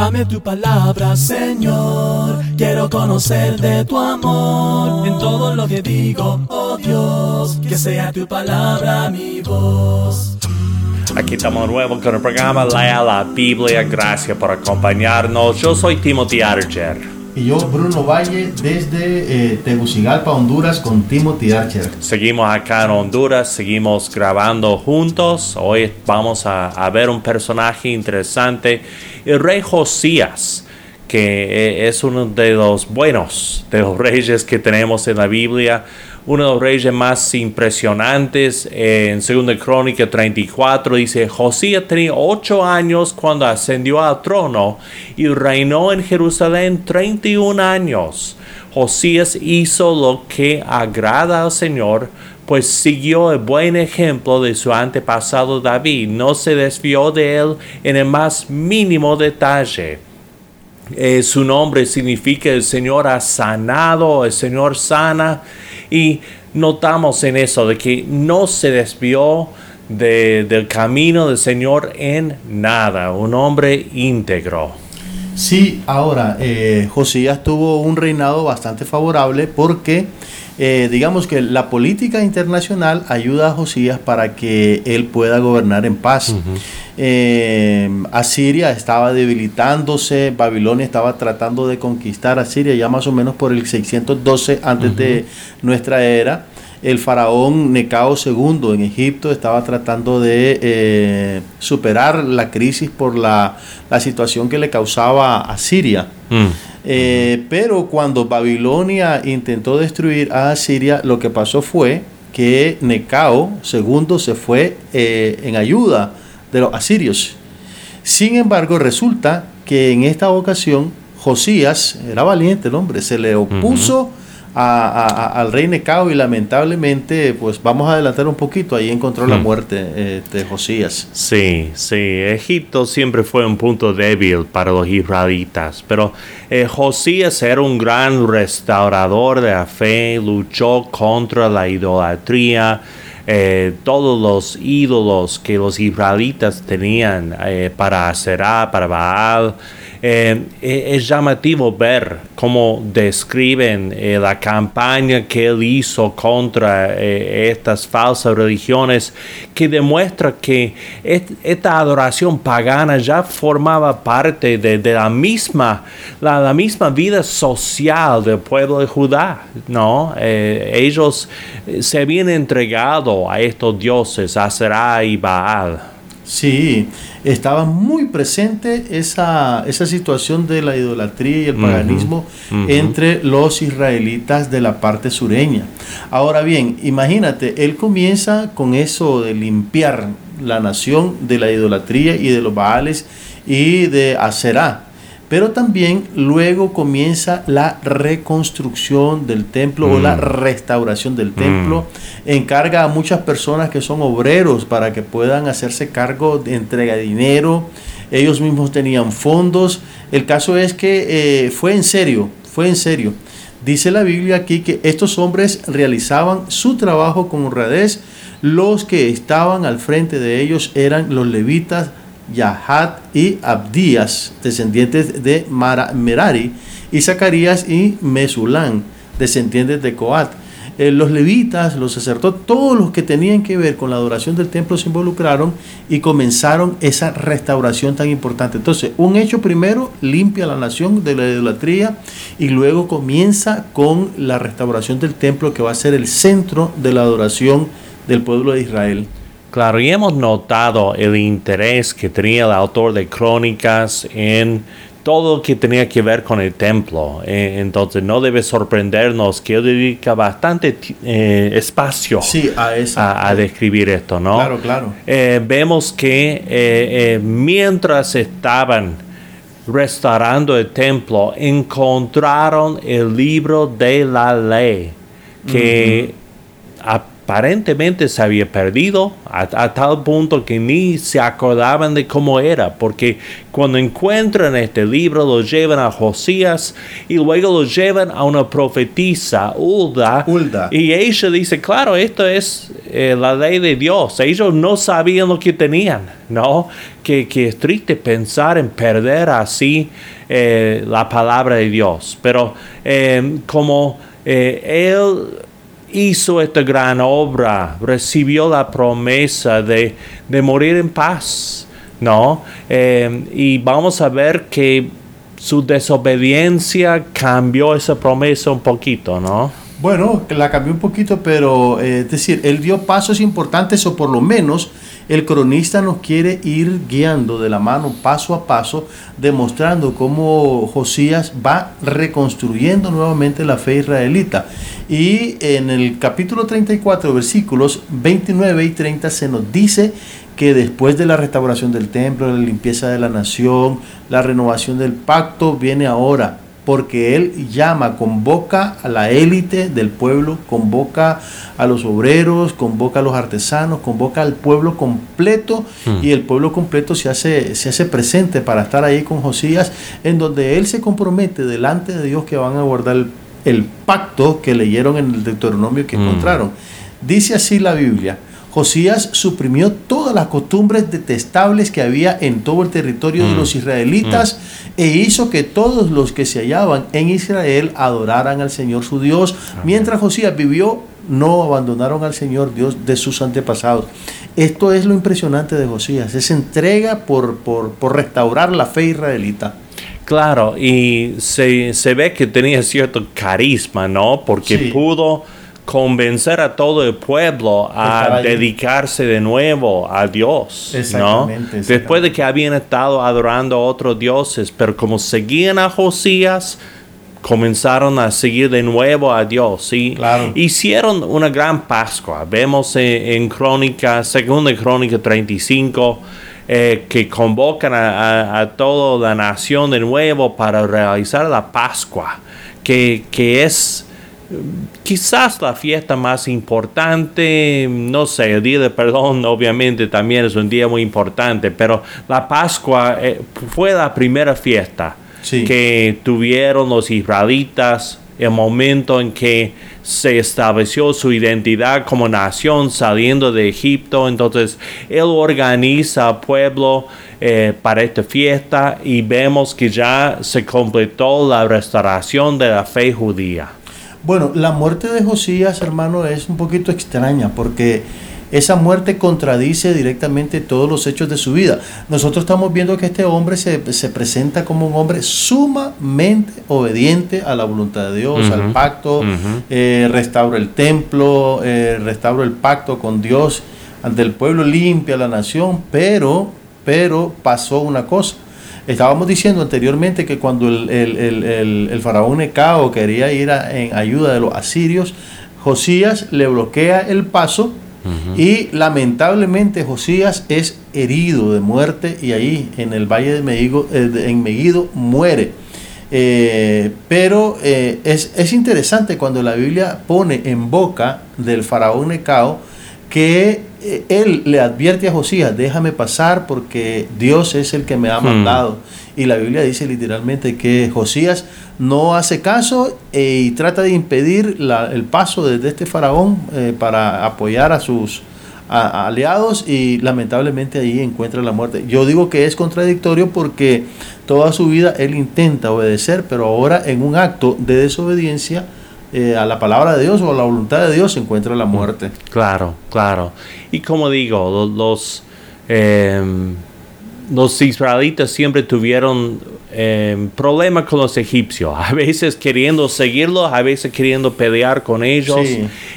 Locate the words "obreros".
204.02-204.64, 351.84-352.52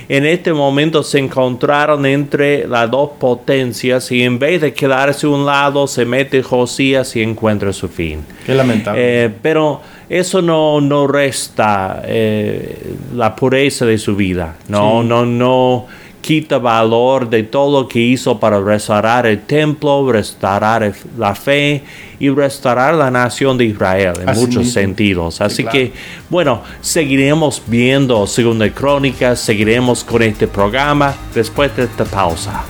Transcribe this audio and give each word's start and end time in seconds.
En 0.10 0.26
este 0.26 0.54
momento 0.54 1.02
se 1.02 1.18
encontraron 1.18 2.06
entre 2.06 2.68
las 2.68 2.90
dos 2.92 3.12
potencias 3.20 4.12
y 4.12 4.22
en 4.22 4.38
vez 4.38 4.62
de 4.62 4.74
quedarse 4.74 5.26
a 5.26 5.30
un 5.30 5.46
lado, 5.46 5.88
se 5.88 6.06
mete 6.06 6.44
Josías 6.44 7.16
y 7.16 7.24
encuentra 7.24 7.74
su 7.74 7.88
fin. 7.88 8.24
Qué 8.46 8.54
lamentable. 8.54 9.26
Eh, 9.26 9.30
pero 9.42 9.82
eso 10.20 10.44
no, 10.44 10.80
no 10.80 11.08
resta 11.08 12.04
eh, 12.06 12.96
la 13.16 13.36
pureza 13.36 13.84
de 13.86 13.98
su 13.98 14.16
vida. 14.16 14.58
No, 14.68 15.02
no, 15.02 15.26
no 15.26 15.88
quita 16.22 16.60
valor 16.60 17.30
de 17.30 17.44
todo 17.44 17.82
lo 17.82 17.88
que 17.88 18.00
hizo 18.00 18.40
para 18.40 18.62
restaurar 18.62 19.26
el 19.26 19.42
templo, 19.42 20.12
restaurar 20.12 20.94
la 21.18 21.34
fe 21.34 21.84
y 22.20 22.30
restaurar 22.30 22.94
la 22.94 23.10
nación 23.10 23.58
de 23.58 23.66
Israel 23.66 24.14
en 24.26 24.36
muchos 24.36 24.70
sentidos. 24.70 25.42
Así 25.42 25.64
que, 25.66 25.92
bueno, 26.30 26.62
seguiremos 26.82 27.62
viendo 27.66 28.28
Segunda 28.28 28.70
Crónicas, 28.70 29.40
seguiremos 29.40 30.04
con 30.04 30.22
este 30.22 30.48
programa 30.48 31.16
después 31.34 31.76
de 31.76 31.86
esta 31.86 32.06
pausa. 32.06 32.64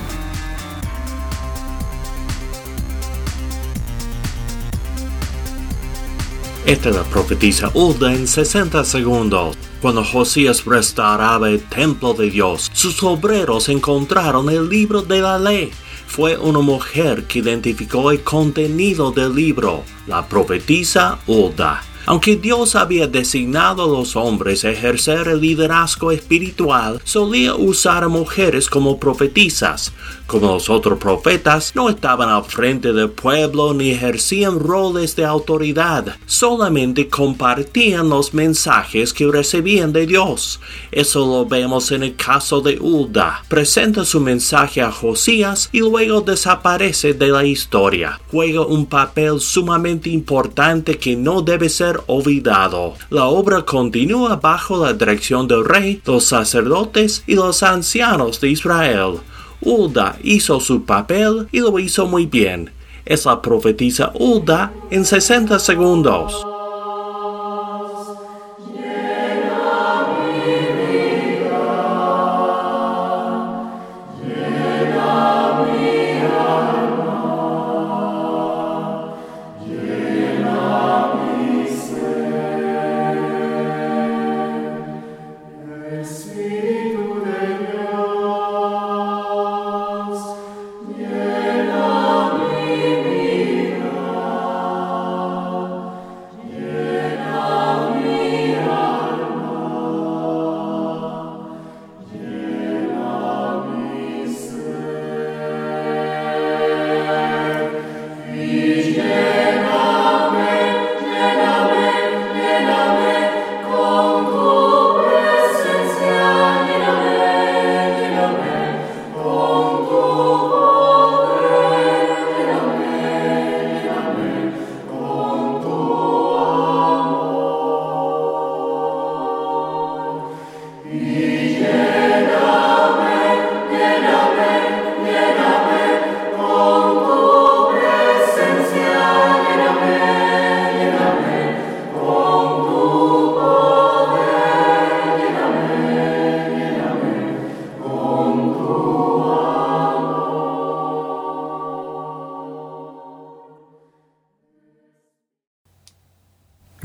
Esta 6.66 6.88
es 6.88 6.96
la 6.96 7.02
profetisa 7.02 7.70
Ulda 7.74 8.14
en 8.14 8.26
60 8.26 8.84
segundos. 8.84 9.54
Cuando 9.82 10.02
Josías 10.02 10.64
restauraba 10.64 11.50
el 11.50 11.62
templo 11.62 12.14
de 12.14 12.30
Dios, 12.30 12.70
sus 12.72 13.02
obreros 13.02 13.68
encontraron 13.68 14.48
el 14.48 14.66
libro 14.70 15.02
de 15.02 15.20
la 15.20 15.38
ley. 15.38 15.70
Fue 16.06 16.38
una 16.38 16.60
mujer 16.60 17.24
que 17.24 17.40
identificó 17.40 18.10
el 18.10 18.22
contenido 18.22 19.12
del 19.12 19.34
libro, 19.34 19.84
la 20.06 20.26
profetisa 20.26 21.18
Ulda. 21.26 21.82
Aunque 22.06 22.36
Dios 22.36 22.76
había 22.76 23.06
designado 23.06 23.84
a 23.84 23.86
los 23.86 24.14
hombres 24.14 24.64
a 24.64 24.70
ejercer 24.70 25.28
el 25.28 25.40
liderazgo 25.40 26.12
espiritual, 26.12 27.00
solía 27.04 27.54
usar 27.54 28.04
a 28.04 28.08
mujeres 28.08 28.68
como 28.68 28.98
profetisas. 29.00 29.92
Como 30.26 30.52
los 30.52 30.70
otros 30.70 30.98
profetas, 30.98 31.72
no 31.74 31.88
estaban 31.88 32.28
al 32.28 32.44
frente 32.44 32.92
del 32.92 33.10
pueblo 33.10 33.74
ni 33.74 33.90
ejercían 33.90 34.58
roles 34.58 35.16
de 35.16 35.24
autoridad, 35.24 36.16
solamente 36.26 37.08
compartían 37.08 38.08
los 38.08 38.32
mensajes 38.32 39.12
que 39.12 39.26
recibían 39.26 39.92
de 39.92 40.06
Dios. 40.06 40.60
Eso 40.90 41.20
lo 41.26 41.46
vemos 41.46 41.90
en 41.92 42.02
el 42.02 42.16
caso 42.16 42.60
de 42.60 42.78
Ulda. 42.80 43.44
Presenta 43.48 44.04
su 44.04 44.20
mensaje 44.20 44.80
a 44.80 44.90
Josías 44.90 45.68
y 45.72 45.80
luego 45.80 46.20
desaparece 46.20 47.14
de 47.14 47.28
la 47.28 47.44
historia. 47.44 48.20
Juega 48.30 48.62
un 48.62 48.86
papel 48.86 49.40
sumamente 49.40 50.10
importante 50.10 50.98
que 50.98 51.16
no 51.16 51.42
debe 51.42 51.68
ser 51.68 51.93
olvidado. 52.06 52.94
La 53.10 53.24
obra 53.26 53.62
continúa 53.62 54.36
bajo 54.36 54.84
la 54.84 54.92
dirección 54.92 55.48
del 55.48 55.64
rey, 55.64 56.00
los 56.04 56.24
sacerdotes 56.24 57.22
y 57.26 57.34
los 57.34 57.62
ancianos 57.62 58.40
de 58.40 58.50
Israel. 58.50 59.20
Ulda 59.60 60.16
hizo 60.22 60.60
su 60.60 60.84
papel 60.84 61.48
y 61.50 61.60
lo 61.60 61.78
hizo 61.78 62.06
muy 62.06 62.26
bien. 62.26 62.70
Es 63.04 63.24
la 63.24 63.40
profetisa 63.40 64.12
Ulda 64.14 64.72
en 64.90 65.04
60 65.04 65.58
segundos. 65.58 66.53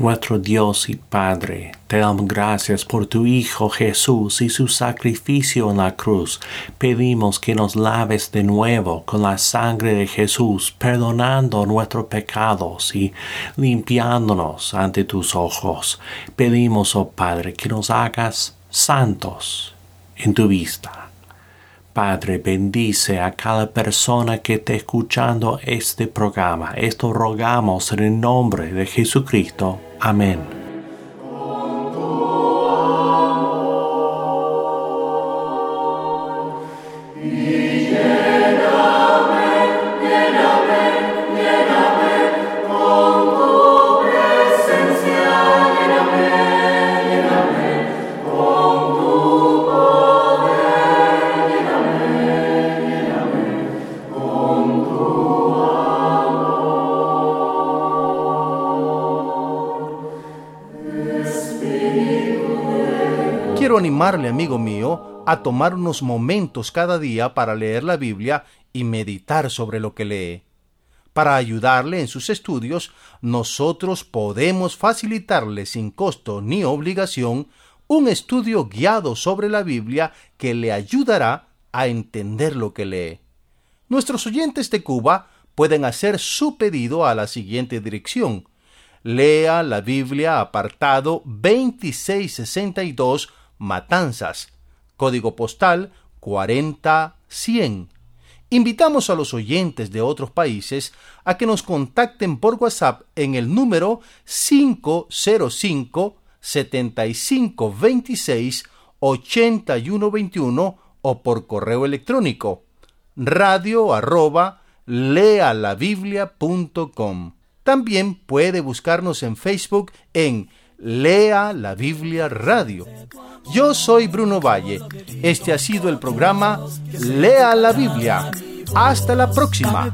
Nuestro 0.00 0.38
Dios 0.38 0.88
y 0.88 0.96
Padre, 0.96 1.72
te 1.86 1.98
damos 1.98 2.26
gracias 2.26 2.86
por 2.86 3.04
tu 3.04 3.26
Hijo 3.26 3.68
Jesús 3.68 4.40
y 4.40 4.48
su 4.48 4.66
sacrificio 4.66 5.70
en 5.70 5.76
la 5.76 5.94
cruz. 5.94 6.40
Pedimos 6.78 7.38
que 7.38 7.54
nos 7.54 7.76
laves 7.76 8.32
de 8.32 8.42
nuevo 8.42 9.04
con 9.04 9.20
la 9.20 9.36
sangre 9.36 9.92
de 9.92 10.06
Jesús, 10.06 10.72
perdonando 10.72 11.66
nuestros 11.66 12.06
pecados 12.06 12.96
y 12.96 13.12
limpiándonos 13.58 14.72
ante 14.72 15.04
tus 15.04 15.36
ojos. 15.36 16.00
Pedimos, 16.34 16.96
oh 16.96 17.10
Padre, 17.10 17.52
que 17.52 17.68
nos 17.68 17.90
hagas 17.90 18.56
santos 18.70 19.74
en 20.16 20.32
tu 20.32 20.48
vista. 20.48 21.10
Padre, 21.92 22.38
bendice 22.38 23.20
a 23.20 23.32
cada 23.32 23.70
persona 23.70 24.38
que 24.38 24.54
esté 24.54 24.76
escuchando 24.76 25.60
este 25.62 26.06
programa. 26.06 26.72
Esto 26.74 27.12
rogamos 27.12 27.92
en 27.92 27.98
el 27.98 28.18
nombre 28.18 28.72
de 28.72 28.86
Jesucristo. 28.86 29.78
Amén. 30.00 30.59
Animarle, 63.76 64.28
amigo 64.28 64.58
mío, 64.58 65.22
a 65.26 65.42
tomar 65.42 65.74
unos 65.74 66.02
momentos 66.02 66.72
cada 66.72 66.98
día 66.98 67.34
para 67.34 67.54
leer 67.54 67.84
la 67.84 67.96
Biblia 67.96 68.44
y 68.72 68.84
meditar 68.84 69.50
sobre 69.50 69.80
lo 69.80 69.94
que 69.94 70.04
lee. 70.04 70.42
Para 71.12 71.36
ayudarle 71.36 72.00
en 72.00 72.08
sus 72.08 72.30
estudios, 72.30 72.92
nosotros 73.20 74.04
podemos 74.04 74.76
facilitarle 74.76 75.66
sin 75.66 75.90
costo 75.90 76.40
ni 76.40 76.64
obligación 76.64 77.48
un 77.86 78.08
estudio 78.08 78.68
guiado 78.68 79.16
sobre 79.16 79.48
la 79.48 79.64
Biblia 79.64 80.12
que 80.36 80.54
le 80.54 80.72
ayudará 80.72 81.48
a 81.72 81.88
entender 81.88 82.54
lo 82.54 82.72
que 82.72 82.86
lee. 82.86 83.18
Nuestros 83.88 84.24
oyentes 84.26 84.70
de 84.70 84.84
Cuba 84.84 85.30
pueden 85.56 85.84
hacer 85.84 86.20
su 86.20 86.56
pedido 86.56 87.04
a 87.04 87.16
la 87.16 87.26
siguiente 87.26 87.80
dirección. 87.80 88.48
Lea 89.02 89.64
la 89.64 89.80
Biblia 89.80 90.40
apartado 90.40 91.22
2662 91.24 93.32
Matanzas, 93.60 94.48
código 94.96 95.36
postal 95.36 95.92
40100. 96.18 97.88
Invitamos 98.48 99.10
a 99.10 99.14
los 99.14 99.32
oyentes 99.32 99.92
de 99.92 100.00
otros 100.00 100.32
países 100.32 100.92
a 101.24 101.36
que 101.36 101.46
nos 101.46 101.62
contacten 101.62 102.38
por 102.38 102.54
WhatsApp 102.54 103.02
en 103.14 103.36
el 103.36 103.54
número 103.54 104.00
505 104.24 106.16
7526 106.40 108.64
8121 108.98 110.78
o 111.02 111.22
por 111.22 111.46
correo 111.46 111.84
electrónico 111.84 112.64
radio 113.14 113.92
arroba 113.92 114.62
lealabiblia.com. 114.86 117.34
También 117.62 118.14
puede 118.14 118.60
buscarnos 118.60 119.22
en 119.22 119.36
Facebook 119.36 119.92
en 120.14 120.48
Lea 120.80 121.52
la 121.52 121.74
Biblia 121.74 122.28
Radio. 122.28 122.86
Yo 123.52 123.74
soy 123.74 124.06
Bruno 124.06 124.40
Valle. 124.40 124.80
Este 125.22 125.52
ha 125.52 125.58
sido 125.58 125.88
el 125.88 125.98
programa 125.98 126.60
Lea 126.98 127.54
la 127.54 127.72
Biblia. 127.72 128.30
Hasta 128.74 129.14
la 129.14 129.30
próxima. 129.30 129.92